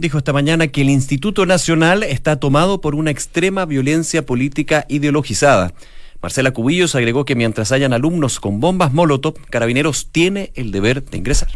[0.00, 5.72] dijo esta mañana que el Instituto Nacional está tomado por una extrema violencia política ideologizada.
[6.22, 11.18] Marcela Cubillos agregó que mientras hayan alumnos con bombas Molotov, Carabineros tiene el deber de
[11.18, 11.48] ingresar.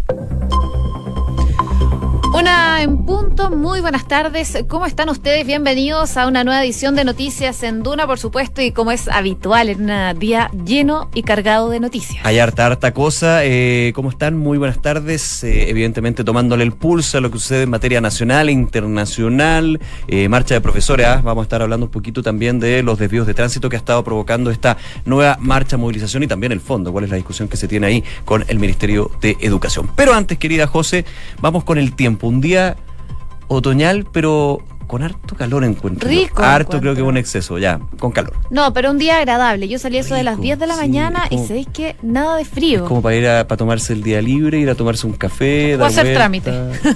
[2.34, 4.58] Una en punto, muy buenas tardes.
[4.68, 5.46] ¿Cómo están ustedes?
[5.46, 9.70] Bienvenidos a una nueva edición de Noticias en Duna, por supuesto, y como es habitual
[9.70, 12.24] en un día lleno y cargado de noticias.
[12.24, 13.44] Hay harta, harta cosa.
[13.44, 14.36] Eh, ¿Cómo están?
[14.36, 15.42] Muy buenas tardes.
[15.42, 19.80] Eh, evidentemente tomándole el pulso a lo que sucede en materia nacional e internacional.
[20.06, 21.06] Eh, marcha de profesores.
[21.06, 21.22] ¿ah?
[21.24, 24.04] Vamos a estar hablando un poquito también de los desvíos de tránsito que ha estado
[24.04, 26.92] provocando esta nueva marcha, movilización y también el fondo.
[26.92, 29.90] ¿Cuál es la discusión que se tiene ahí con el Ministerio de Educación?
[29.96, 31.06] Pero antes, querida José,
[31.40, 32.76] vamos con el tiempo un día
[33.48, 34.58] otoñal, pero
[34.88, 36.08] con harto calor encuentro.
[36.08, 36.42] Rico.
[36.42, 38.34] Harto creo que un exceso, ya, con calor.
[38.50, 39.68] No, pero un día agradable.
[39.68, 42.86] Yo salí eso de las 10 de la mañana y sabéis que nada de frío.
[42.86, 45.76] como para ir a para tomarse el día libre, ir a tomarse un café.
[45.76, 46.50] O hacer trámite.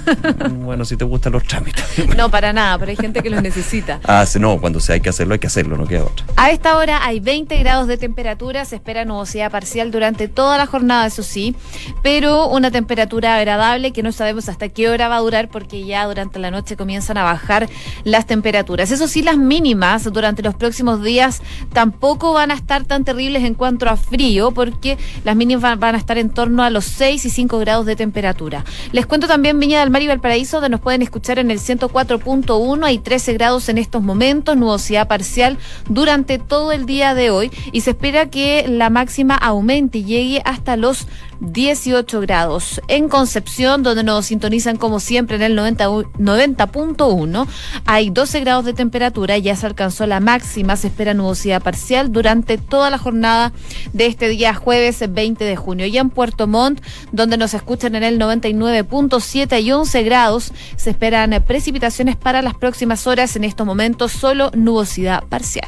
[0.49, 1.83] bueno, si te gustan los trámites.
[2.17, 3.99] no, para nada, pero hay gente que los necesita.
[4.15, 6.25] Ah, no, cuando se hay que hacerlo, hay que hacerlo, no queda otra.
[6.35, 10.65] A esta hora hay 20 grados de temperatura, se espera nubosidad parcial durante toda la
[10.65, 11.55] jornada, eso sí,
[12.01, 16.05] pero una temperatura agradable que no sabemos hasta qué hora va a durar porque ya
[16.05, 17.69] durante la noche comienzan a bajar
[18.03, 21.41] las temperaturas eso sí, las mínimas durante los próximos días
[21.73, 25.97] tampoco van a estar tan terribles en cuanto a frío, porque las mínimas van a
[25.97, 28.63] estar en torno a los 6 y 5 grados de temperatura.
[28.91, 32.85] Les cuento también Viña del Mar y Valparaíso, donde nos pueden escuchar en el 104.1,
[32.85, 35.57] hay 13 grados en estos momentos, nubosidad parcial
[35.89, 40.41] durante todo el día de hoy y se espera que la máxima aumente y llegue
[40.45, 41.07] hasta los
[41.43, 42.81] 18 grados.
[42.87, 47.47] En Concepción, donde nos sintonizan como siempre en el 90.1,
[47.85, 52.57] hay 12 grados de temperatura, ya se alcanzó la máxima, se espera nubosidad parcial durante
[52.57, 53.53] toda la jornada
[53.91, 55.85] de este día jueves 20 de junio.
[55.85, 61.43] Y en Puerto Montt, donde nos escuchan en el 99.7 y 11 grados, se esperan
[61.45, 65.67] precipitaciones para las próximas horas, en estos momentos solo nubosidad parcial.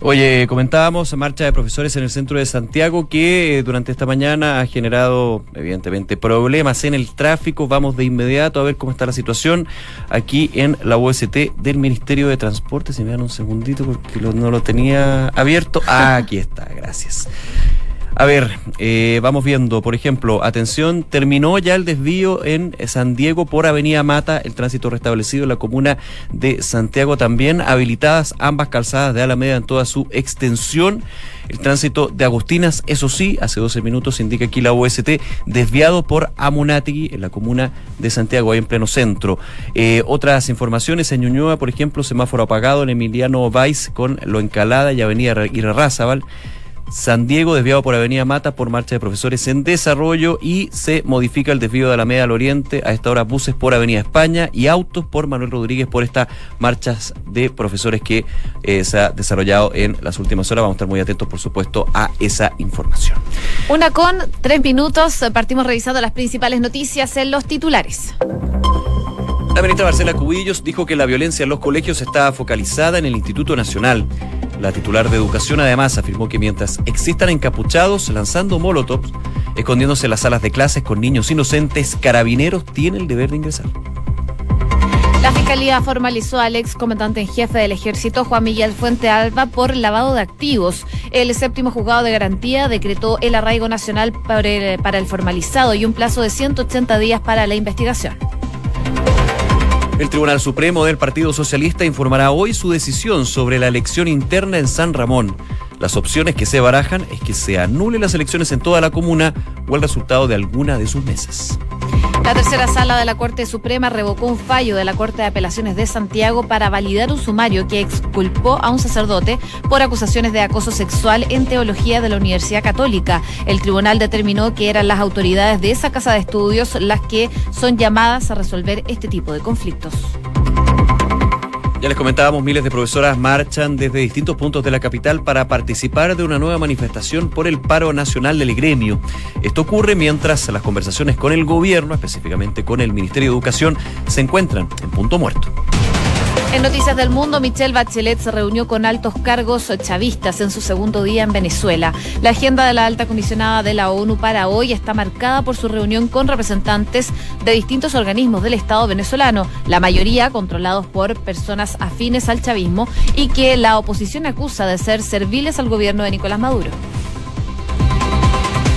[0.00, 4.60] Oye, comentábamos marcha de profesores en el centro de Santiago que eh, durante esta mañana
[4.60, 7.66] ha generado, evidentemente, problemas en el tráfico.
[7.66, 9.66] Vamos de inmediato a ver cómo está la situación
[10.10, 12.92] aquí en la UST del Ministerio de Transporte.
[12.92, 15.80] Si me dan un segundito porque no lo tenía abierto.
[15.98, 17.28] Ah, aquí está, gracias.
[18.18, 23.44] A ver, eh, vamos viendo, por ejemplo, atención, terminó ya el desvío en San Diego
[23.44, 25.98] por Avenida Mata, el tránsito restablecido en la comuna
[26.32, 31.02] de Santiago también, habilitadas ambas calzadas de Alameda en toda su extensión.
[31.48, 36.32] El tránsito de Agustinas, eso sí, hace 12 minutos indica aquí la OST, desviado por
[36.38, 39.38] Amunatigui en la comuna de Santiago, ahí en pleno centro.
[39.74, 44.94] Eh, otras informaciones, en Ñuñoa, por ejemplo, semáforo apagado en Emiliano Valls con Lo Encalada
[44.94, 46.24] y Avenida Irarrázaval.
[46.90, 51.52] San Diego, desviado por Avenida Mata por marcha de profesores en desarrollo y se modifica
[51.52, 52.82] el desvío de la Media al Oriente.
[52.84, 57.12] A esta hora buses por Avenida España y autos por Manuel Rodríguez por estas marchas
[57.26, 58.24] de profesores que
[58.62, 60.62] eh, se ha desarrollado en las últimas horas.
[60.62, 63.18] Vamos a estar muy atentos, por supuesto, a esa información.
[63.68, 65.24] Una con tres minutos.
[65.32, 68.14] Partimos revisando las principales noticias en los titulares.
[69.56, 73.16] La ministra Marcela Cubillos dijo que la violencia en los colegios está focalizada en el
[73.16, 74.06] Instituto Nacional.
[74.60, 79.10] La titular de Educación además afirmó que mientras existan encapuchados lanzando molotovs,
[79.56, 83.64] escondiéndose en las salas de clases con niños inocentes, carabineros tiene el deber de ingresar.
[85.22, 89.74] La Fiscalía formalizó al ex comandante en jefe del ejército, Juan Miguel Fuente Alba, por
[89.74, 90.84] lavado de activos.
[91.12, 96.20] El séptimo juzgado de garantía decretó el arraigo nacional para el formalizado y un plazo
[96.20, 98.18] de 180 días para la investigación.
[99.98, 104.68] El Tribunal Supremo del Partido Socialista informará hoy su decisión sobre la elección interna en
[104.68, 105.34] San Ramón.
[105.80, 109.32] Las opciones que se barajan es que se anulen las elecciones en toda la comuna
[109.66, 111.58] o el resultado de alguna de sus mesas.
[112.26, 115.76] La tercera sala de la Corte Suprema revocó un fallo de la Corte de Apelaciones
[115.76, 119.38] de Santiago para validar un sumario que exculpó a un sacerdote
[119.70, 123.22] por acusaciones de acoso sexual en teología de la Universidad Católica.
[123.46, 127.78] El tribunal determinó que eran las autoridades de esa casa de estudios las que son
[127.78, 129.94] llamadas a resolver este tipo de conflictos.
[131.80, 136.16] Ya les comentábamos, miles de profesoras marchan desde distintos puntos de la capital para participar
[136.16, 138.98] de una nueva manifestación por el paro nacional del gremio.
[139.42, 143.76] Esto ocurre mientras las conversaciones con el gobierno, específicamente con el Ministerio de Educación,
[144.06, 145.52] se encuentran en punto muerto.
[146.52, 151.02] En Noticias del Mundo, Michelle Bachelet se reunió con altos cargos chavistas en su segundo
[151.02, 151.92] día en Venezuela.
[152.22, 155.68] La agenda de la alta comisionada de la ONU para hoy está marcada por su
[155.68, 157.08] reunión con representantes
[157.44, 163.28] de distintos organismos del Estado venezolano, la mayoría controlados por personas afines al chavismo y
[163.28, 166.70] que la oposición acusa de ser serviles al gobierno de Nicolás Maduro.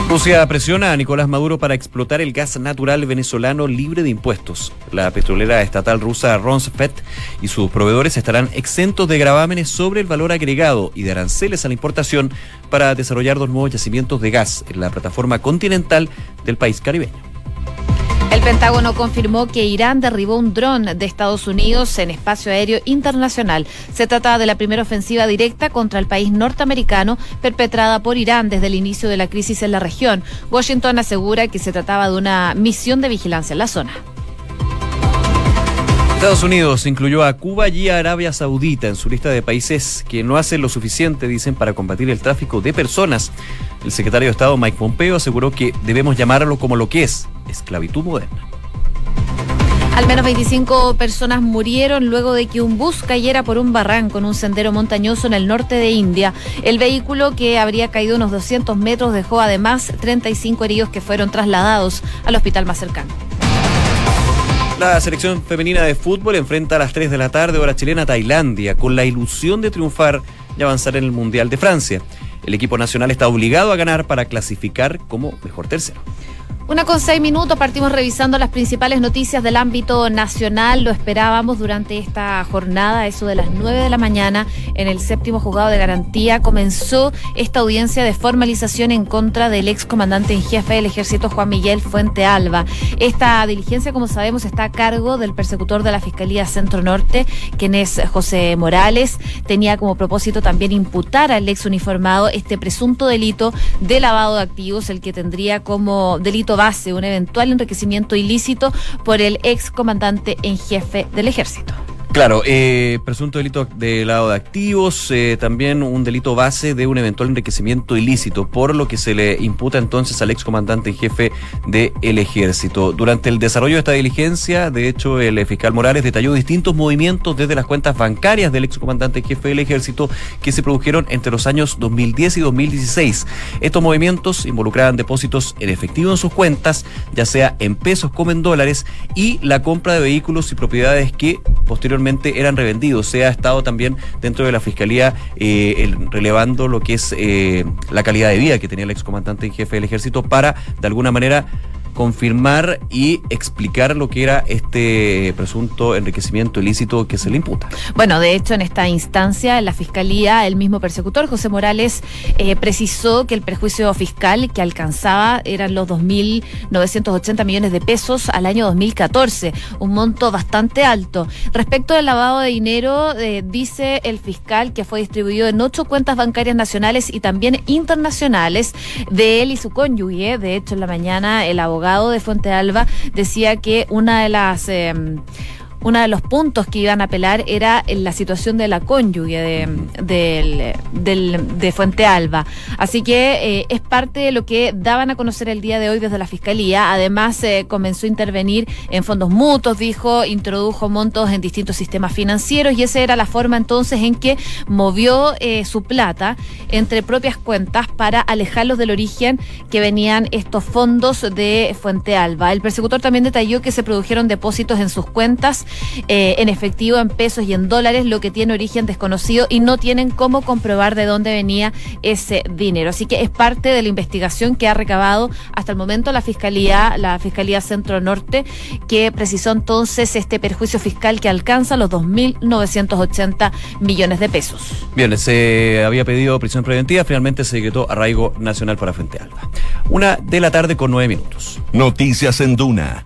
[0.10, 4.74] Rusia presiona a Nicolás Maduro para explotar el gas natural venezolano libre de impuestos.
[4.92, 7.02] La petrolera estatal rusa Rosneft
[7.44, 11.68] y sus proveedores estarán exentos de gravámenes sobre el valor agregado y de aranceles a
[11.68, 12.32] la importación
[12.72, 16.10] para desarrollar dos nuevos yacimientos de gas en la plataforma continental
[16.44, 17.29] del país caribeño.
[18.32, 23.66] El Pentágono confirmó que Irán derribó un dron de Estados Unidos en espacio aéreo internacional.
[23.92, 28.68] Se trata de la primera ofensiva directa contra el país norteamericano perpetrada por Irán desde
[28.68, 30.24] el inicio de la crisis en la región.
[30.52, 33.92] Washington asegura que se trataba de una misión de vigilancia en la zona.
[36.20, 40.22] Estados Unidos incluyó a Cuba y a Arabia Saudita en su lista de países que
[40.22, 43.32] no hacen lo suficiente, dicen, para combatir el tráfico de personas.
[43.86, 48.04] El secretario de Estado Mike Pompeo aseguró que debemos llamarlo como lo que es, esclavitud
[48.04, 48.50] moderna.
[49.96, 54.26] Al menos 25 personas murieron luego de que un bus cayera por un barranco en
[54.26, 56.34] un sendero montañoso en el norte de India.
[56.64, 62.04] El vehículo que habría caído unos 200 metros dejó además 35 heridos que fueron trasladados
[62.26, 63.30] al hospital más cercano.
[64.80, 68.76] La selección femenina de fútbol enfrenta a las 3 de la tarde hora chilena Tailandia
[68.76, 70.22] con la ilusión de triunfar
[70.58, 72.02] y avanzar en el Mundial de Francia.
[72.46, 76.00] El equipo nacional está obligado a ganar para clasificar como mejor tercero.
[76.70, 80.84] Una con seis minutos, partimos revisando las principales noticias del ámbito nacional.
[80.84, 84.46] Lo esperábamos durante esta jornada, eso de las nueve de la mañana,
[84.76, 86.44] en el séptimo juzgado de garantía.
[86.44, 91.50] Comenzó esta audiencia de formalización en contra del ex comandante en jefe del ejército Juan
[91.50, 92.66] Miguel Fuente Alba.
[93.00, 97.26] Esta diligencia, como sabemos, está a cargo del persecutor de la Fiscalía Centro Norte,
[97.58, 99.18] quien es José Morales.
[99.48, 104.92] Tenía como propósito también imputar al ex uniformado este presunto delito de lavado de activos,
[104.92, 108.74] el que tendría como delito base un eventual enriquecimiento ilícito
[109.06, 111.74] por el ex comandante en jefe del ejército.
[112.12, 116.98] Claro, eh, presunto delito de lado de activos, eh, también un delito base de un
[116.98, 121.32] eventual enriquecimiento ilícito, por lo que se le imputa entonces al excomandante en jefe
[121.68, 122.94] del ejército.
[122.94, 127.54] Durante el desarrollo de esta diligencia, de hecho, el fiscal Morales detalló distintos movimientos desde
[127.54, 130.10] las cuentas bancarias del excomandante en jefe del ejército
[130.42, 133.28] que se produjeron entre los años 2010 y 2016.
[133.62, 138.42] Estos movimientos involucraban depósitos en efectivo en sus cuentas, ya sea en pesos como en
[138.42, 143.08] dólares, y la compra de vehículos y propiedades que posteriormente eran revendidos.
[143.08, 148.04] Se ha estado también dentro de la Fiscalía eh, relevando lo que es eh, la
[148.04, 151.46] calidad de vida que tenía el excomandante en jefe del ejército para, de alguna manera,
[151.94, 157.70] confirmar y explicar lo que era este presunto enriquecimiento ilícito que se le imputa.
[157.96, 162.04] Bueno, de hecho, en esta instancia, en la Fiscalía, el mismo persecutor, José Morales,
[162.38, 168.46] eh, precisó que el perjuicio fiscal que alcanzaba eran los 2.980 millones de pesos al
[168.46, 171.28] año 2014, un monto bastante alto.
[171.54, 176.16] Respecto al lavado de dinero, eh, dice el fiscal que fue distribuido en ocho cuentas
[176.16, 178.74] bancarias nacionales y también internacionales
[179.10, 180.38] de él y su cónyuge.
[180.38, 184.68] De hecho, en la mañana el abogado de Fuente Alba decía que una de las
[184.70, 185.22] em,
[185.82, 189.68] uno de los puntos que iban a apelar era la situación de la cónyuge
[190.02, 192.46] de, de Fuente Alba.
[192.78, 196.00] Así que eh, es parte de lo que daban a conocer el día de hoy
[196.00, 196.92] desde la Fiscalía.
[196.92, 202.78] Además, eh, comenzó a intervenir en fondos mutuos, dijo, introdujo montos en distintos sistemas financieros
[202.78, 204.38] y esa era la forma entonces en que
[204.68, 206.38] movió eh, su plata
[206.70, 209.40] entre propias cuentas para alejarlos del origen
[209.70, 212.52] que venían estos fondos de Fuente Alba.
[212.52, 215.66] El persecutor también detalló que se produjeron depósitos en sus cuentas
[216.08, 219.78] eh, en efectivo, en pesos y en dólares, lo que tiene origen desconocido y no
[219.78, 222.90] tienen cómo comprobar de dónde venía ese dinero.
[222.90, 226.96] Así que es parte de la investigación que ha recabado hasta el momento la Fiscalía,
[226.98, 228.46] la Fiscalía Centro Norte,
[228.88, 234.88] que precisó entonces este perjuicio fiscal que alcanza los 2.980 millones de pesos.
[234.96, 239.50] Bien, se había pedido prisión preventiva, finalmente se decretó arraigo nacional para Frente Alba.
[239.90, 241.60] Una de la tarde con nueve minutos.
[241.74, 243.06] Noticias en Duna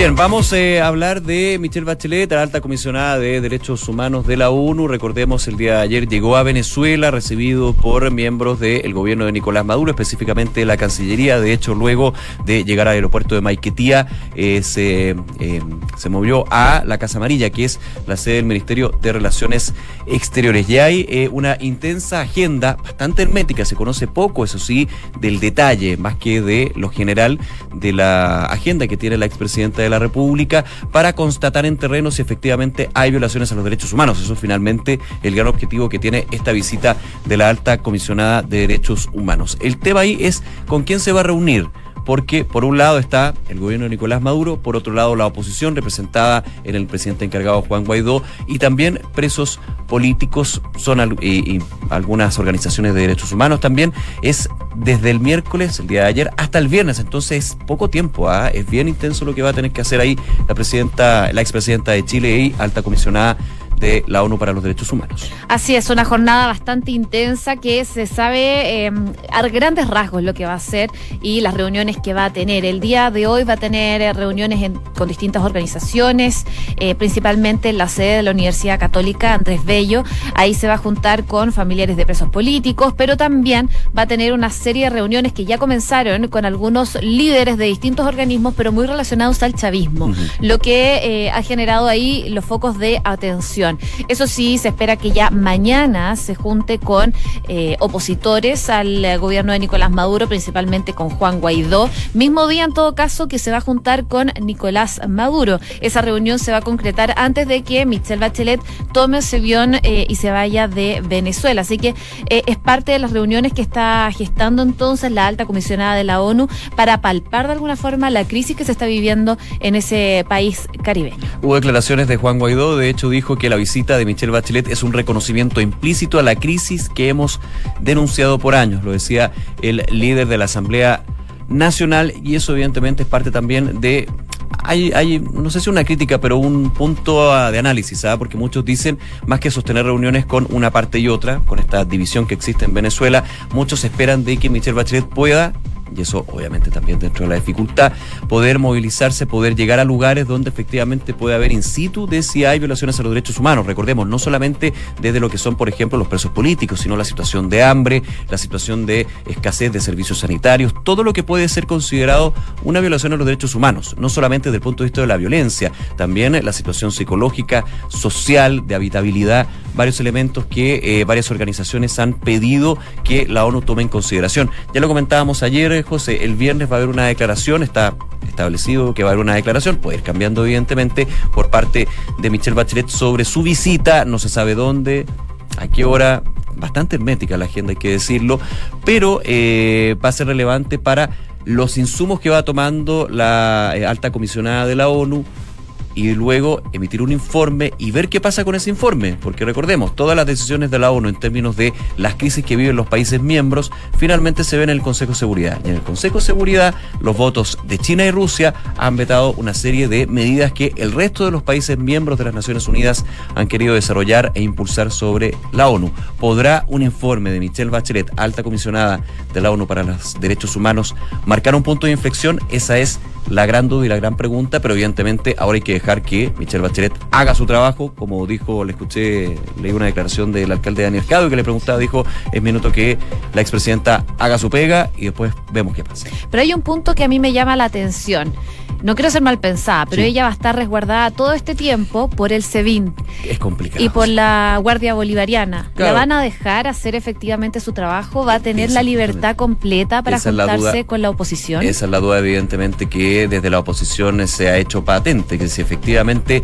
[0.00, 4.38] Bien, vamos eh, a hablar de Michelle Bachelet, la alta comisionada de Derechos Humanos de
[4.38, 4.88] la ONU.
[4.88, 9.66] Recordemos, el día de ayer llegó a Venezuela, recibido por miembros del gobierno de Nicolás
[9.66, 11.38] Maduro, específicamente la Cancillería.
[11.38, 12.14] De hecho, luego
[12.46, 15.60] de llegar al aeropuerto de Maiquetía, eh, se, eh,
[15.98, 19.74] se movió a la Casa Amarilla, que es la sede del Ministerio de Relaciones
[20.06, 20.66] Exteriores.
[20.70, 24.88] Y hay una intensa agenda, bastante hermética, se conoce poco, eso sí,
[25.20, 27.38] del detalle, más que de lo general
[27.74, 32.22] de la agenda que tiene la expresidenta de la República para constatar en terreno si
[32.22, 34.20] efectivamente hay violaciones a los derechos humanos.
[34.20, 38.60] Eso es finalmente el gran objetivo que tiene esta visita de la alta comisionada de
[38.60, 39.58] derechos humanos.
[39.60, 41.68] El tema ahí es con quién se va a reunir
[42.10, 45.76] porque por un lado está el gobierno de Nicolás Maduro, por otro lado la oposición
[45.76, 52.94] representada en el presidente encargado Juan Guaidó y también presos políticos son y, algunas organizaciones
[52.94, 53.92] de derechos humanos también.
[54.22, 58.28] Es desde el miércoles, el día de ayer, hasta el viernes, entonces es poco tiempo,
[58.28, 58.48] ¿ah?
[58.48, 61.92] es bien intenso lo que va a tener que hacer ahí la presidenta, la expresidenta
[61.92, 63.38] de Chile y alta comisionada
[63.80, 65.32] de la ONU para los Derechos Humanos.
[65.48, 68.92] Así es, una jornada bastante intensa que se sabe eh,
[69.32, 70.90] a grandes rasgos lo que va a ser
[71.22, 72.64] y las reuniones que va a tener.
[72.64, 76.44] El día de hoy va a tener eh, reuniones con distintas organizaciones,
[76.76, 80.04] eh, principalmente en la sede de la Universidad Católica Andrés Bello.
[80.34, 84.34] Ahí se va a juntar con familiares de presos políticos, pero también va a tener
[84.34, 88.86] una serie de reuniones que ya comenzaron con algunos líderes de distintos organismos, pero muy
[88.86, 93.69] relacionados al chavismo, lo que ha generado ahí los focos de atención.
[94.08, 97.14] Eso sí, se espera que ya mañana se junte con
[97.48, 101.90] eh, opositores al eh, gobierno de Nicolás Maduro, principalmente con Juan Guaidó.
[102.14, 105.60] Mismo día, en todo caso, que se va a juntar con Nicolás Maduro.
[105.80, 108.60] Esa reunión se va a concretar antes de que Michelle Bachelet
[108.92, 111.62] tome ese avión eh, y se vaya de Venezuela.
[111.62, 111.94] Así que
[112.28, 116.48] es parte de las reuniones que está gestando entonces la alta comisionada de la ONU
[116.76, 121.16] para palpar de alguna forma la crisis que se está viviendo en ese país caribeño.
[121.42, 124.82] Hubo declaraciones de Juan Guaidó, de hecho dijo que la visita de Michelle Bachelet es
[124.82, 127.40] un reconocimiento implícito a la crisis que hemos
[127.80, 131.04] denunciado por años, lo decía el líder de la Asamblea
[131.48, 134.08] Nacional y eso evidentemente es parte también de
[134.64, 138.14] hay, hay, no sé si una crítica, pero un punto de análisis, ¿sabes?
[138.14, 138.18] ¿ah?
[138.18, 142.26] porque muchos dicen, más que sostener reuniones con una parte y otra, con esta división
[142.26, 145.52] que existe en Venezuela, muchos esperan de que Michelle Bachelet pueda
[145.96, 147.92] y eso obviamente también dentro de la dificultad,
[148.28, 152.58] poder movilizarse, poder llegar a lugares donde efectivamente puede haber in situ de si hay
[152.58, 153.66] violaciones a los derechos humanos.
[153.66, 157.48] Recordemos, no solamente desde lo que son, por ejemplo, los presos políticos, sino la situación
[157.48, 162.34] de hambre, la situación de escasez de servicios sanitarios, todo lo que puede ser considerado
[162.62, 165.16] una violación a los derechos humanos, no solamente desde el punto de vista de la
[165.16, 172.14] violencia, también la situación psicológica, social, de habitabilidad, varios elementos que eh, varias organizaciones han
[172.14, 174.50] pedido que la ONU tome en consideración.
[174.74, 177.94] Ya lo comentábamos ayer, José, el viernes va a haber una declaración, está
[178.28, 182.54] establecido que va a haber una declaración, puede ir cambiando evidentemente por parte de Michelle
[182.54, 185.06] Bachelet sobre su visita, no se sabe dónde,
[185.58, 186.22] a qué hora,
[186.56, 188.40] bastante hermética la agenda hay que decirlo,
[188.84, 191.10] pero eh, va a ser relevante para
[191.44, 195.24] los insumos que va tomando la eh, alta comisionada de la ONU,
[195.94, 200.16] y luego emitir un informe y ver qué pasa con ese informe, porque recordemos, todas
[200.16, 203.70] las decisiones de la ONU en términos de las crisis que viven los países miembros
[203.96, 205.60] finalmente se ven en el Consejo de Seguridad.
[205.64, 209.54] Y en el Consejo de Seguridad los votos de China y Rusia han vetado una
[209.54, 213.04] serie de medidas que el resto de los países miembros de las Naciones Unidas
[213.34, 215.90] han querido desarrollar e impulsar sobre la ONU.
[216.18, 220.94] ¿Podrá un informe de Michelle Bachelet, alta comisionada de la ONU para los Derechos Humanos,
[221.26, 222.40] marcar un punto de inflexión?
[222.50, 226.02] Esa es la gran duda y la gran pregunta, pero evidentemente ahora hay que dejar
[226.02, 230.82] que Michelle Bachelet haga su trabajo, como dijo, le escuché, leí una declaración del alcalde
[230.82, 232.98] Daniel Cado que le preguntaba, dijo, es minuto que
[233.34, 236.08] la expresidenta haga su pega y después vemos qué pasa.
[236.30, 238.32] Pero hay un punto que a mí me llama la atención
[238.82, 242.32] no quiero ser mal pensada, pero ella va a estar resguardada todo este tiempo por
[242.32, 242.94] el SEBIN.
[243.26, 243.84] Es complicado.
[243.84, 245.70] Y por la Guardia Bolivariana.
[245.76, 248.24] ¿La van a dejar hacer efectivamente su trabajo?
[248.24, 251.62] ¿Va a tener la libertad completa para juntarse con la oposición?
[251.62, 255.62] Esa es la duda, evidentemente, que desde la oposición se ha hecho patente, que si
[255.70, 256.42] efectivamente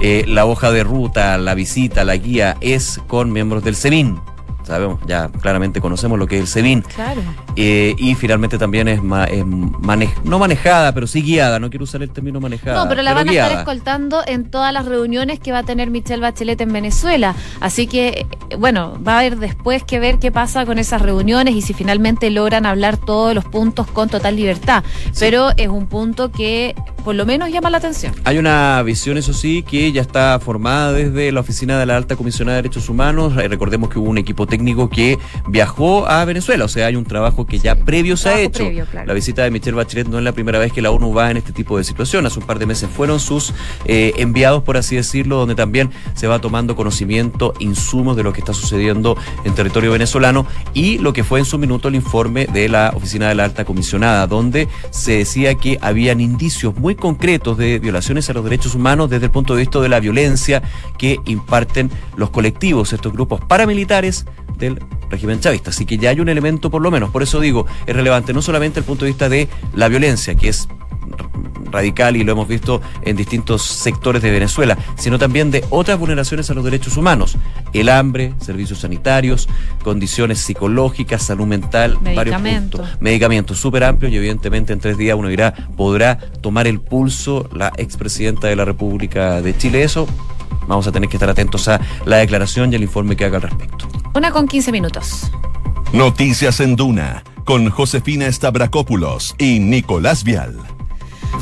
[0.00, 4.20] eh, la hoja de ruta, la visita, la guía es con miembros del SEBIN
[4.68, 6.82] sabemos, ya claramente conocemos lo que es el SEBIN.
[6.82, 7.22] Claro.
[7.56, 12.38] Eh, y finalmente también es, no manejada, pero sí guiada, no quiero usar el término
[12.38, 12.84] manejada.
[12.84, 15.90] No, pero la van a estar escoltando en todas las reuniones que va a tener
[15.90, 17.34] Michelle Bachelet en Venezuela.
[17.60, 21.54] Así que, eh, bueno, va a haber después que ver qué pasa con esas reuniones
[21.54, 24.84] y si finalmente logran hablar todos los puntos con total libertad.
[25.18, 28.12] Pero es un punto que por lo menos llama la atención.
[28.24, 32.16] Hay una visión, eso sí, que ya está formada desde la oficina de la Alta
[32.16, 33.32] Comisionada de Derechos Humanos.
[33.38, 34.57] Eh, recordemos que hubo un equipo técnico
[34.90, 38.64] que viajó a Venezuela, o sea, hay un trabajo que ya previo se ha hecho.
[39.06, 41.36] La visita de Michelle Bachelet no es la primera vez que la ONU va en
[41.38, 42.26] este tipo de situación.
[42.26, 46.26] Hace un par de meses fueron sus eh, enviados, por así decirlo, donde también se
[46.26, 51.24] va tomando conocimiento, insumos de lo que está sucediendo en territorio venezolano y lo que
[51.24, 55.18] fue en su minuto el informe de la oficina de la Alta Comisionada, donde se
[55.18, 59.54] decía que habían indicios muy concretos de violaciones a los derechos humanos desde el punto
[59.54, 60.62] de vista de la violencia
[60.98, 65.70] que imparten los colectivos, estos grupos paramilitares del régimen chavista.
[65.70, 67.10] Así que ya hay un elemento por lo menos.
[67.10, 70.48] Por eso digo, es relevante no solamente el punto de vista de la violencia, que
[70.48, 70.68] es
[71.70, 76.50] radical y lo hemos visto en distintos sectores de Venezuela, sino también de otras vulneraciones
[76.50, 77.36] a los derechos humanos.
[77.72, 79.48] El hambre, servicios sanitarios,
[79.82, 82.88] condiciones psicológicas, salud mental, varios puntos.
[83.00, 87.72] Medicamentos súper amplios y evidentemente en tres días uno dirá, podrá tomar el pulso la
[87.76, 89.82] expresidenta de la República de Chile.
[89.82, 90.06] Eso
[90.68, 93.42] vamos a tener que estar atentos a la declaración y el informe que haga al
[93.42, 93.88] respecto.
[94.14, 95.30] Una con 15 minutos.
[95.92, 100.77] Noticias en Duna con Josefina Stavrakopoulos y Nicolás Vial.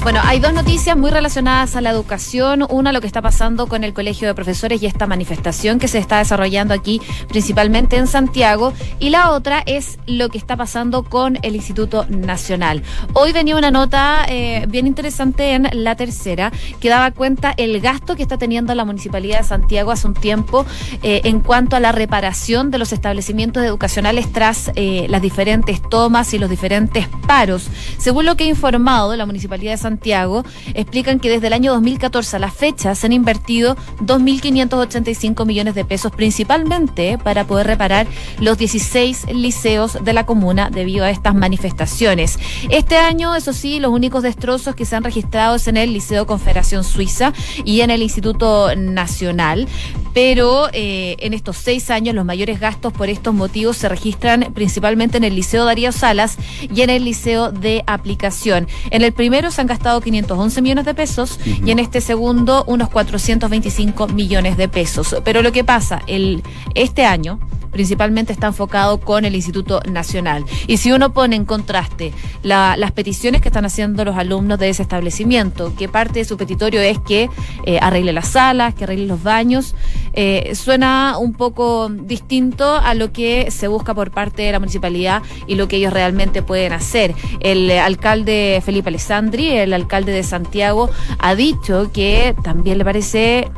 [0.02, 2.64] Bueno, hay dos noticias muy relacionadas a la educación.
[2.70, 5.98] Una, lo que está pasando con el Colegio de Profesores y esta manifestación que se
[5.98, 8.72] está desarrollando aquí, principalmente en Santiago.
[9.00, 12.82] Y la otra es lo que está pasando con el Instituto Nacional.
[13.14, 18.14] Hoy venía una nota eh, bien interesante en la tercera que daba cuenta el gasto
[18.14, 20.66] que está teniendo la Municipalidad de Santiago hace un tiempo
[21.02, 26.32] eh, en cuanto a la reparación de los establecimientos educacionales tras eh, las diferentes tomas
[26.32, 27.68] y los diferentes paros.
[27.98, 32.36] Según lo que ha informado la Municipalidad de Santiago explican que desde el año 2014
[32.36, 38.06] a la fecha se han invertido 2.585 millones de pesos principalmente para poder reparar
[38.40, 42.38] los 16 liceos de la comuna debido a estas manifestaciones.
[42.70, 46.26] Este año, eso sí, los únicos destrozos que se han registrado es en el Liceo
[46.26, 47.32] Confederación Suiza
[47.64, 49.68] y en el Instituto Nacional,
[50.14, 55.18] pero eh, en estos seis años los mayores gastos por estos motivos se registran principalmente
[55.18, 56.36] en el Liceo Darío Salas
[56.74, 58.68] y en el Liceo de Aplicación.
[58.90, 62.88] En el primero se han gastado 511 millones de pesos y en este segundo unos
[62.90, 65.16] 425 millones de pesos.
[65.24, 66.42] Pero lo que pasa, el,
[66.74, 67.38] este año
[67.76, 70.46] principalmente está enfocado con el Instituto Nacional.
[70.66, 74.80] Y si uno pone en contraste las peticiones que están haciendo los alumnos de ese
[74.80, 77.28] establecimiento, que parte de su petitorio es que
[77.66, 79.74] eh, arregle las salas, que arregle los baños,
[80.14, 85.22] eh, suena un poco distinto a lo que se busca por parte de la municipalidad
[85.46, 87.14] y lo que ellos realmente pueden hacer.
[87.40, 93.50] El alcalde Felipe Alessandri, el alcalde de Santiago, ha dicho que también le parece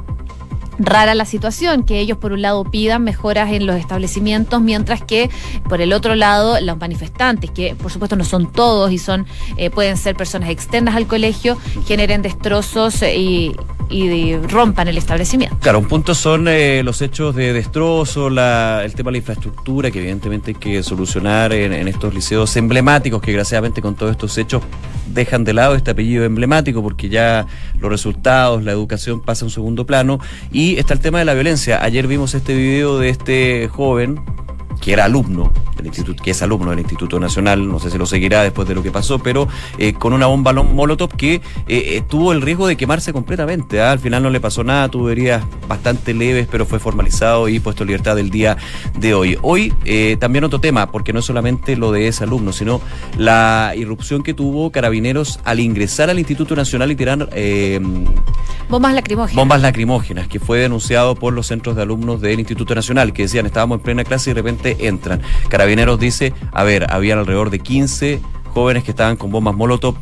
[0.78, 5.30] rara la situación, que ellos por un lado pidan mejoras en los establecimientos, mientras que
[5.68, 9.70] por el otro lado los manifestantes, que por supuesto no son todos y son eh,
[9.70, 13.54] pueden ser personas externas al colegio, generen destrozos y,
[14.50, 15.56] rompan el establecimiento.
[15.61, 19.90] Claro, un punto son eh, los hechos de destrozo, la, el tema de la infraestructura,
[19.90, 24.37] que evidentemente hay que solucionar en, en estos liceos emblemáticos, que desgraciadamente con todos estos
[24.37, 24.62] hechos
[25.14, 27.47] dejan de lado este apellido emblemático, porque ya
[27.80, 30.18] los resultados, la educación pasa a un segundo plano.
[30.52, 31.83] Y está el tema de la violencia.
[31.83, 34.20] Ayer vimos este video de este joven
[34.81, 38.06] que era alumno del instituto, que es alumno del Instituto Nacional, no sé si lo
[38.06, 42.02] seguirá después de lo que pasó, pero eh, con una bomba molotov que eh, eh,
[42.06, 43.80] tuvo el riesgo de quemarse completamente.
[43.80, 43.92] ¿ah?
[43.92, 47.84] Al final no le pasó nada, tuvo heridas bastante leves, pero fue formalizado y puesto
[47.84, 48.56] en libertad el día
[48.98, 49.38] de hoy.
[49.42, 49.72] Hoy
[50.18, 52.80] también otro tema, porque no es solamente lo de ese alumno, sino
[53.16, 57.28] la irrupción que tuvo Carabineros al ingresar al Instituto Nacional y tirar
[58.68, 59.36] Bombas lacrimógenas.
[59.36, 63.46] Bombas lacrimógenas, que fue denunciado por los centros de alumnos del Instituto Nacional, que decían,
[63.46, 65.22] estábamos en plena clase y de repente entran.
[65.48, 65.67] Carabineros
[65.98, 68.20] dice, a ver, habían alrededor de 15
[68.52, 69.96] jóvenes que estaban con bombas Molotov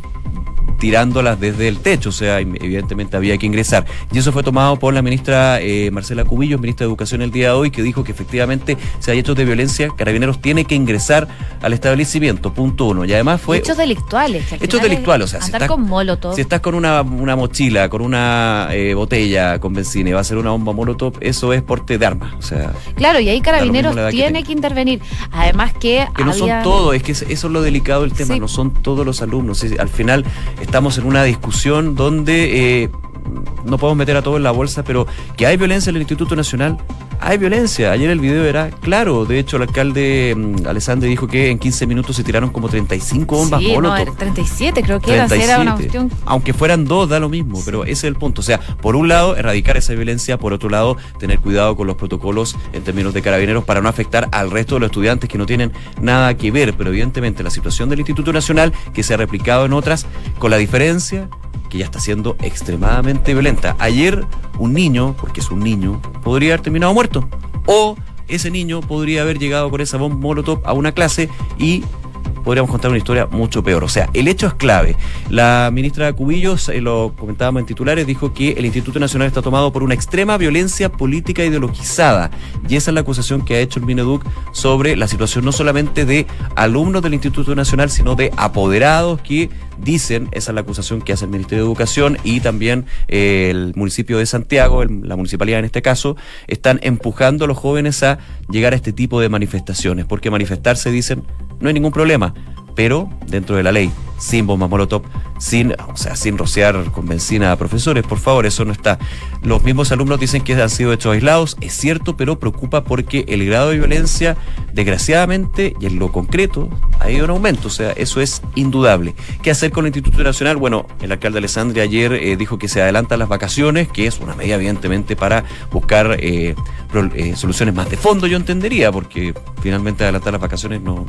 [0.79, 3.87] tirándolas desde el techo, o sea, evidentemente había que ingresar.
[4.13, 7.49] Y eso fue tomado por la ministra eh, Marcela Cubillos, ministra de Educación el día
[7.49, 11.29] de hoy, que dijo que efectivamente si hay hechos de violencia, Carabineros tiene que ingresar
[11.63, 13.05] al establecimiento, punto uno.
[13.05, 13.59] Y además fue...
[13.59, 14.53] Hechos delictuales.
[14.53, 16.35] hechos delictuales, o sea, si estás, con molotov.
[16.35, 20.39] si estás con una, mochila, con una eh, botella con benzina y va a ser
[20.39, 22.35] una bomba molotov, eso es porte de arma.
[22.39, 25.01] O sea, claro, y ahí Carabineros tiene que, intervenir.
[25.33, 26.07] Además que...
[26.15, 29.05] Que no son todos, es que eso es lo delicado del tema, no son todos
[29.05, 29.65] los alumnos.
[29.79, 30.25] Al final
[30.67, 32.91] estamos en una discusión donde eh,
[33.65, 36.37] no podemos meter a todo en la bolsa, pero que hay violencia en el Instituto
[36.37, 36.77] Nacional,
[37.21, 37.93] hay violencia.
[37.93, 39.25] Ayer el video era claro.
[39.25, 43.37] De hecho, el alcalde mm, Alessandro dijo que en 15 minutos se tiraron como 35
[43.37, 46.11] bombas sí, No, 37 creo que era, una cuestión.
[46.25, 48.41] Aunque fueran dos, da lo mismo, pero ese es el punto.
[48.41, 51.97] O sea, por un lado, erradicar esa violencia, por otro lado, tener cuidado con los
[51.97, 55.47] protocolos en términos de carabineros para no afectar al resto de los estudiantes que no
[55.47, 56.75] tienen nada que ver.
[56.75, 60.07] Pero evidentemente la situación del Instituto Nacional, que se ha replicado en otras,
[60.39, 61.29] con la diferencia
[61.69, 63.77] que ya está siendo extremadamente violenta.
[63.79, 64.25] Ayer
[64.59, 67.29] un niño, porque es un niño, podría haber terminado muerto.
[67.67, 67.97] O
[68.29, 71.85] ese niño podría haber llegado con esa bomba molotov a una clase y
[72.47, 73.83] podríamos contar una historia mucho peor.
[73.83, 74.95] O sea, el hecho es clave.
[75.31, 79.83] La ministra Cubillos, lo comentábamos en titulares, dijo que el Instituto Nacional está tomado por
[79.83, 82.31] una extrema violencia política ideologizada.
[82.69, 86.05] Y esa es la acusación que ha hecho el Mineduc sobre la situación no solamente
[86.05, 91.13] de alumnos del Instituto Nacional, sino de apoderados que dicen, esa es la acusación que
[91.13, 95.65] hace el Ministerio de Educación y también eh, el municipio de Santiago, la municipalidad en
[95.65, 100.31] este caso, están empujando a los jóvenes a llegar a este tipo de manifestaciones, porque
[100.31, 101.25] manifestarse, dicen,
[101.61, 102.35] no hay ningún problema,
[102.75, 103.91] pero dentro de la ley.
[104.19, 105.03] Sin bombas molotov,
[105.39, 108.99] sin, o sea, sin rociar con benzina a profesores, por favor, eso no está.
[109.43, 113.45] Los mismos alumnos dicen que han sido hechos aislados, es cierto, pero preocupa porque el
[113.47, 114.37] grado de violencia,
[114.73, 116.69] desgraciadamente, y en lo concreto,
[117.01, 119.15] ha ido en aumento, o sea, eso es indudable.
[119.43, 120.57] ¿Qué hacer con el Instituto Nacional?
[120.57, 124.35] Bueno, el alcalde Alessandri ayer eh, dijo que se adelantan las vacaciones, que es una
[124.35, 126.55] medida evidentemente para buscar eh,
[127.15, 131.07] eh, soluciones más de fondo, yo entendería, porque finalmente adelantar las vacaciones no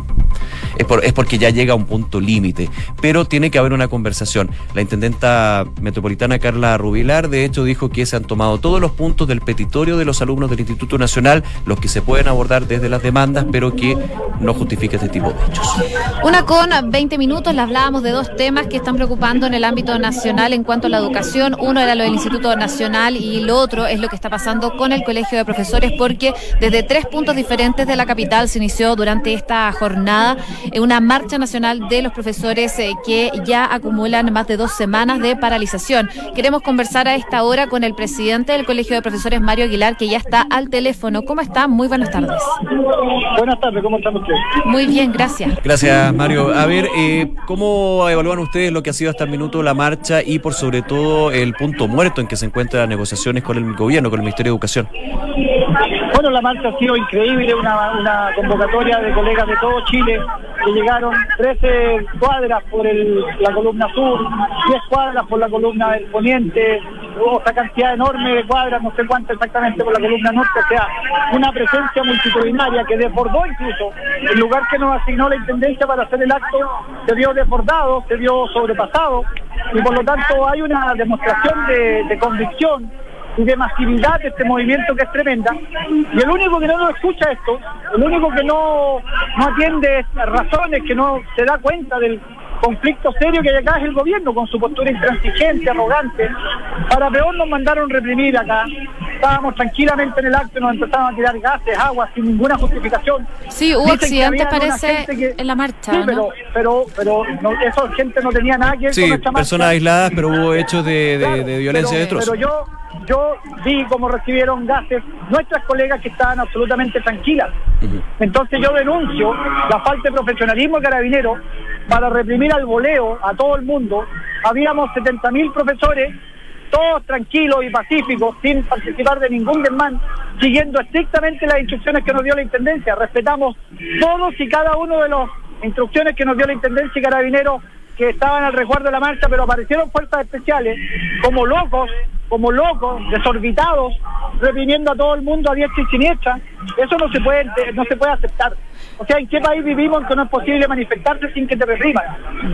[1.02, 2.70] es porque ya llega a un punto límite,
[3.02, 4.50] pero tiene que haber una conversación.
[4.74, 9.28] La intendenta metropolitana Carla Rubilar, de hecho, dijo que se han tomado todos los puntos
[9.28, 13.04] del petitorio de los alumnos del Instituto Nacional, los que se pueden abordar desde las
[13.04, 13.98] demandas, pero que
[14.40, 15.68] no justifica este tipo de hechos.
[16.24, 19.98] Una con 20 minutos, le hablábamos de dos temas que están preocupando en el ámbito
[20.00, 21.56] nacional en cuanto a la educación.
[21.60, 24.92] Uno era lo del Instituto Nacional y lo otro es lo que está pasando con
[24.92, 29.34] el Colegio de Profesores, porque desde tres puntos diferentes de la capital se inició durante
[29.34, 30.38] esta jornada
[30.80, 35.36] una marcha nacional de los profesores eh, que ya acumulan más de dos semanas de
[35.36, 36.10] paralización.
[36.36, 40.08] Queremos conversar a esta hora con el presidente del Colegio de Profesores, Mario Aguilar, que
[40.08, 41.24] ya está al teléfono.
[41.24, 41.68] ¿Cómo está?
[41.68, 42.42] Muy buenas tardes.
[43.38, 44.40] Buenas tardes, ¿cómo están ustedes?
[44.66, 45.58] Muy bien, gracias.
[45.64, 46.54] Gracias, Mario.
[46.54, 50.22] A ver, eh, ¿cómo evalúan ustedes lo que ha sido hasta el minuto la marcha
[50.24, 53.76] y por sobre todo el punto muerto en que se encuentran las negociaciones con el
[53.76, 54.88] gobierno, con el Ministerio de Educación?
[56.18, 60.20] Bueno, la marcha ha sido increíble, una, una convocatoria de colegas de todo Chile
[60.66, 64.28] que llegaron 13 cuadras por la columna sur,
[64.68, 66.82] 10 cuadras por la columna del poniente,
[67.24, 70.88] otra cantidad enorme de cuadras, no sé cuánto exactamente por la columna norte, o sea,
[71.34, 76.20] una presencia multitudinaria que desbordó incluso el lugar que nos asignó la Intendencia para hacer
[76.24, 76.58] el acto,
[77.06, 79.24] se vio desbordado, se vio sobrepasado,
[79.72, 82.92] y por lo tanto hay una demostración de, de convicción
[83.38, 85.56] y de masividad de este movimiento que es tremenda.
[85.90, 87.60] Y el único que no lo escucha esto,
[87.96, 89.00] el único que no,
[89.38, 92.20] no atiende razones, que no se da cuenta del
[92.62, 96.30] conflicto serio que hay acá es el gobierno con su postura intransigente, arrogante.
[96.90, 98.66] Para peor nos mandaron reprimir acá.
[99.18, 103.28] Estábamos tranquilamente en el acto y nos empezaron a tirar gases, agua, sin ninguna justificación.
[103.50, 105.06] Sí, hubo accidentes, parece,
[105.38, 105.92] en la marcha.
[105.92, 109.68] Sí, pero, pero, pero no, esa gente no tenía nada que ver con esta personas
[109.70, 112.66] aisladas, pero hubo hechos de, de, violencia pero, de Pero yo
[113.08, 117.50] yo vi cómo recibieron gases nuestras colegas que estaban absolutamente tranquilas.
[118.20, 121.40] Entonces yo denuncio la falta de profesionalismo de carabineros
[121.88, 124.06] para reprimir al voleo a todo el mundo.
[124.44, 126.16] Habíamos 70.000 profesores,
[126.70, 130.00] todos tranquilos y pacíficos, sin participar de ningún desmán,
[130.40, 132.96] siguiendo estrictamente las instrucciones que nos dio la Intendencia.
[132.96, 133.56] Respetamos
[134.00, 135.30] todos y cada uno de las
[135.64, 137.62] instrucciones que nos dio la Intendencia y Carabineros
[137.98, 140.78] que estaban al resguardo de la marcha, pero aparecieron fuerzas especiales
[141.24, 141.90] como locos
[142.30, 143.94] como locos, desorbitados,
[144.40, 146.40] reprimiendo a todo el mundo a diestra y siniestra,
[146.78, 148.54] eso no se puede, no se puede aceptar.
[149.00, 152.04] O sea, ¿en qué país vivimos que no es posible manifestarse sin que te repriman?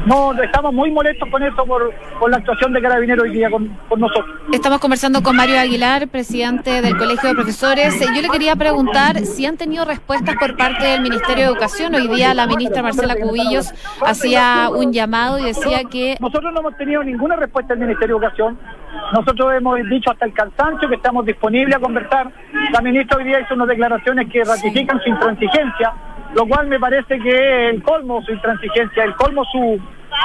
[0.06, 1.94] No, estamos muy molestos con eso por,
[2.30, 4.36] la actuación de Carabineros hoy día con, nosotros.
[4.52, 7.98] Estamos conversando con Mario Aguilar, presidente del Colegio de Profesores.
[8.00, 11.96] Yo le quería preguntar si han tenido respuestas por parte del Ministerio de Educación.
[11.96, 13.74] Hoy día la ministra Marcela Cubillos
[14.06, 16.18] hacía un llamado y decía que...
[16.20, 18.60] Nosotros no hemos tenido ninguna respuesta del Ministerio de Educación.
[19.14, 22.32] Nosotros hemos dicho hasta el cansancio que estamos disponibles a conversar.
[22.72, 25.94] La ministra hoy día hizo unas declaraciones que ratifican su intransigencia
[26.34, 29.80] lo cual me parece que es el colmo su intransigencia, el colmo su,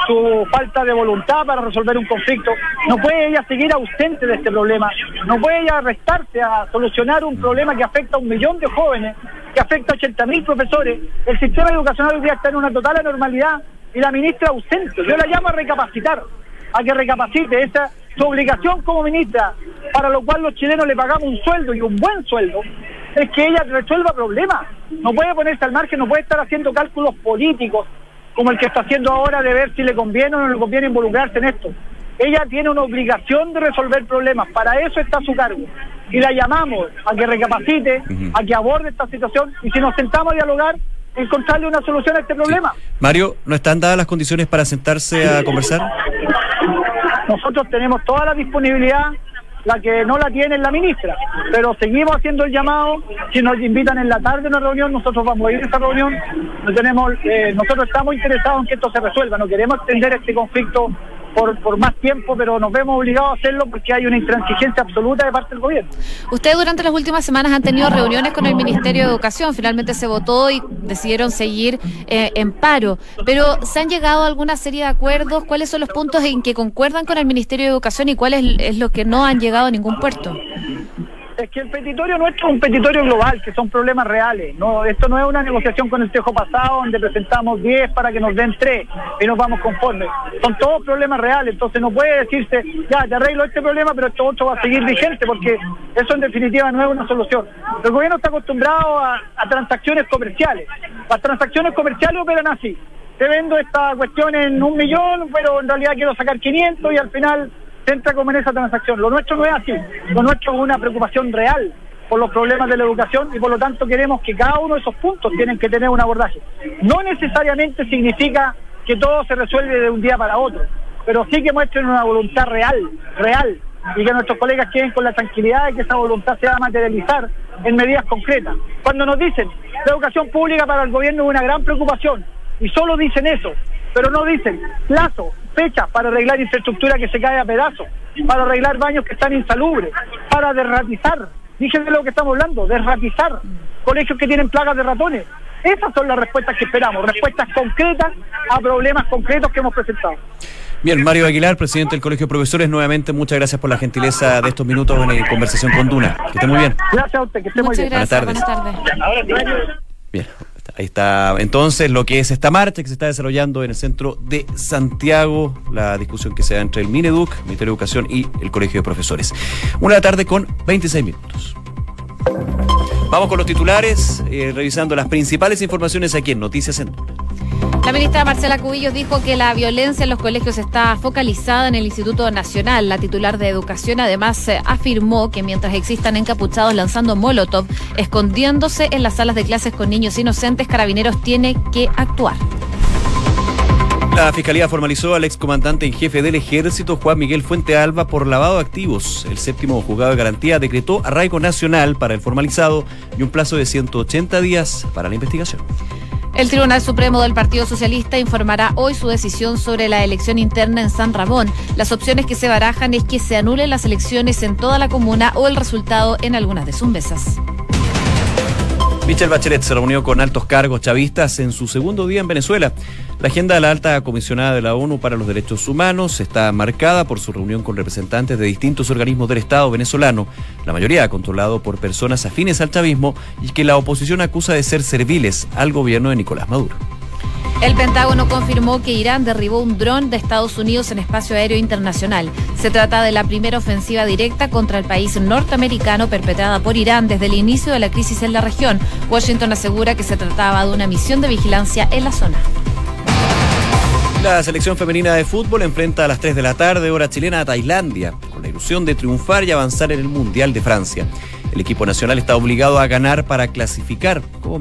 [0.07, 2.51] su falta de voluntad para resolver un conflicto.
[2.87, 4.89] No puede ella seguir ausente de este problema,
[5.25, 9.15] no puede ella restarse a solucionar un problema que afecta a un millón de jóvenes,
[9.53, 10.99] que afecta a 80 mil profesores.
[11.25, 13.61] El sistema educacional hoy día está en una total anormalidad
[13.93, 14.95] y la ministra ausente.
[15.07, 16.23] Yo la llamo a recapacitar,
[16.73, 19.53] a que recapacite esa su obligación como ministra,
[19.93, 22.61] para lo cual los chilenos le pagamos un sueldo y un buen sueldo,
[23.15, 24.67] es que ella resuelva problemas.
[24.91, 27.87] No puede ponerse al margen, no puede estar haciendo cálculos políticos
[28.35, 30.87] como el que está haciendo ahora de ver si le conviene o no le conviene
[30.87, 31.69] involucrarse en esto.
[32.17, 35.61] Ella tiene una obligación de resolver problemas, para eso está a su cargo.
[36.11, 38.03] Y la llamamos a que recapacite,
[38.33, 40.75] a que aborde esta situación y si nos sentamos a dialogar,
[41.15, 42.73] encontrarle una solución a este problema.
[42.99, 45.81] Mario, ¿no están dadas las condiciones para sentarse a conversar?
[47.29, 49.11] Nosotros tenemos toda la disponibilidad
[49.65, 51.15] la que no la tiene la ministra.
[51.51, 55.23] Pero seguimos haciendo el llamado, si nos invitan en la tarde a una reunión, nosotros
[55.23, 56.13] vamos a ir a esa reunión,
[56.63, 60.33] no tenemos, eh, nosotros estamos interesados en que esto se resuelva, no queremos extender este
[60.33, 60.89] conflicto
[61.39, 65.31] por, más tiempo, pero nos vemos obligados a hacerlo porque hay una intransigencia absoluta de
[65.31, 65.89] parte del gobierno.
[66.31, 70.07] Ustedes durante las últimas semanas han tenido reuniones con el Ministerio de Educación, finalmente se
[70.07, 74.87] votó y decidieron seguir eh, en paro, pero ¿se han llegado a alguna serie de
[74.87, 75.45] acuerdos?
[75.45, 78.77] ¿Cuáles son los puntos en que concuerdan con el Ministerio de Educación y cuáles es
[78.77, 80.35] lo que no han llegado a ningún puerto?
[81.39, 84.53] Es que el petitorio nuestro es un petitorio global, que son problemas reales.
[84.55, 88.19] No, esto no es una negociación con el tejo pasado donde presentamos 10 para que
[88.19, 88.85] nos den 3
[89.21, 90.09] y nos vamos conformes.
[90.43, 94.25] Son todos problemas reales, entonces no puede decirse, ya, te arreglo este problema, pero esto
[94.25, 95.57] otro va a seguir vigente, porque
[95.95, 97.47] eso en definitiva no es una solución.
[97.85, 100.67] El gobierno está acostumbrado a, transacciones comerciales.
[101.09, 102.77] Las transacciones comerciales operan así.
[103.17, 107.09] Te vendo esta cuestión en un millón, pero en realidad quiero sacar 500 y al
[107.11, 107.49] final
[107.85, 108.99] entra como en esa transacción.
[108.99, 109.73] Lo nuestro no es así,
[110.09, 111.73] lo nuestro es una preocupación real
[112.09, 114.81] por los problemas de la educación y por lo tanto queremos que cada uno de
[114.81, 116.41] esos puntos tienen que tener un abordaje.
[116.81, 120.61] No necesariamente significa que todo se resuelve de un día para otro,
[121.05, 123.59] pero sí que muestren una voluntad real, real,
[123.95, 126.59] y que nuestros colegas queden con la tranquilidad de que esa voluntad se va a
[126.59, 127.29] materializar
[127.63, 128.55] en medidas concretas.
[128.83, 129.47] Cuando nos dicen,
[129.85, 132.25] la educación pública para el gobierno es una gran preocupación,
[132.59, 133.51] y solo dicen eso,
[133.93, 137.87] pero no dicen plazo, fecha para arreglar infraestructura que se cae a pedazos,
[138.25, 139.91] para arreglar baños que están insalubres,
[140.29, 143.41] para derratizar, dije de lo que estamos hablando, derratizar
[143.83, 145.25] colegios que tienen plagas de ratones.
[145.63, 148.13] Esas son las respuestas que esperamos, respuestas concretas
[148.49, 150.15] a problemas concretos que hemos presentado.
[150.81, 154.47] Bien, Mario Aguilar, presidente del Colegio de Profesores, nuevamente muchas gracias por la gentileza de
[154.47, 156.15] estos minutos en conversación con Duna.
[156.15, 156.75] Que esté muy bien.
[156.93, 157.99] Gracias a usted, que esté Muchas muy bien.
[157.99, 158.23] gracias.
[158.23, 158.75] Buenas tardes.
[158.75, 159.77] Buenas tardes.
[160.13, 160.27] Bien,
[160.79, 164.17] ahí está entonces lo que es esta marcha que se está desarrollando en el centro
[164.21, 168.49] de Santiago, la discusión que se da entre el Mineduc, Ministerio de Educación y el
[168.49, 169.33] Colegio de Profesores.
[169.81, 171.55] Una de la tarde con 26 minutos.
[173.11, 177.13] Vamos con los titulares, eh, revisando las principales informaciones aquí en Noticias en Duna.
[177.89, 181.85] La ministra Marcela Cubillos dijo que la violencia en los colegios está focalizada en el
[181.85, 182.87] Instituto Nacional.
[182.87, 187.65] La titular de Educación además eh, afirmó que mientras existan encapuchados lanzando molotov,
[187.97, 192.35] escondiéndose en las salas de clases con niños inocentes, Carabineros tiene que actuar.
[194.15, 198.55] La Fiscalía formalizó al excomandante en jefe del Ejército, Juan Miguel Fuente Alba, por lavado
[198.55, 199.25] de activos.
[199.29, 202.85] El séptimo juzgado de garantía decretó arraigo nacional para el formalizado
[203.17, 205.61] y un plazo de 180 días para la investigación.
[206.35, 210.89] El Tribunal Supremo del Partido Socialista informará hoy su decisión sobre la elección interna en
[210.89, 211.51] San Ramón.
[211.75, 215.33] Las opciones que se barajan es que se anulen las elecciones en toda la comuna
[215.35, 217.39] o el resultado en algunas de sus mesas.
[219.09, 222.73] Michelle Bachelet se reunió con altos cargos chavistas en su segundo día en Venezuela.
[223.19, 227.05] La agenda de la alta comisionada de la ONU para los Derechos Humanos está marcada
[227.05, 230.27] por su reunión con representantes de distintos organismos del Estado venezolano,
[230.63, 234.83] la mayoría controlado por personas afines al chavismo y que la oposición acusa de ser
[234.83, 236.75] serviles al gobierno de Nicolás Maduro.
[237.61, 242.31] El Pentágono confirmó que Irán derribó un dron de Estados Unidos en espacio aéreo internacional.
[242.57, 247.25] Se trata de la primera ofensiva directa contra el país norteamericano perpetrada por Irán desde
[247.25, 248.79] el inicio de la crisis en la región.
[249.09, 252.37] Washington asegura que se trataba de una misión de vigilancia en la zona.
[254.23, 257.45] La selección femenina de fútbol enfrenta a las 3 de la tarde, hora chilena, a
[257.45, 261.07] Tailandia, con la ilusión de triunfar y avanzar en el Mundial de Francia.
[261.51, 264.57] El equipo nacional está obligado a ganar para clasificar como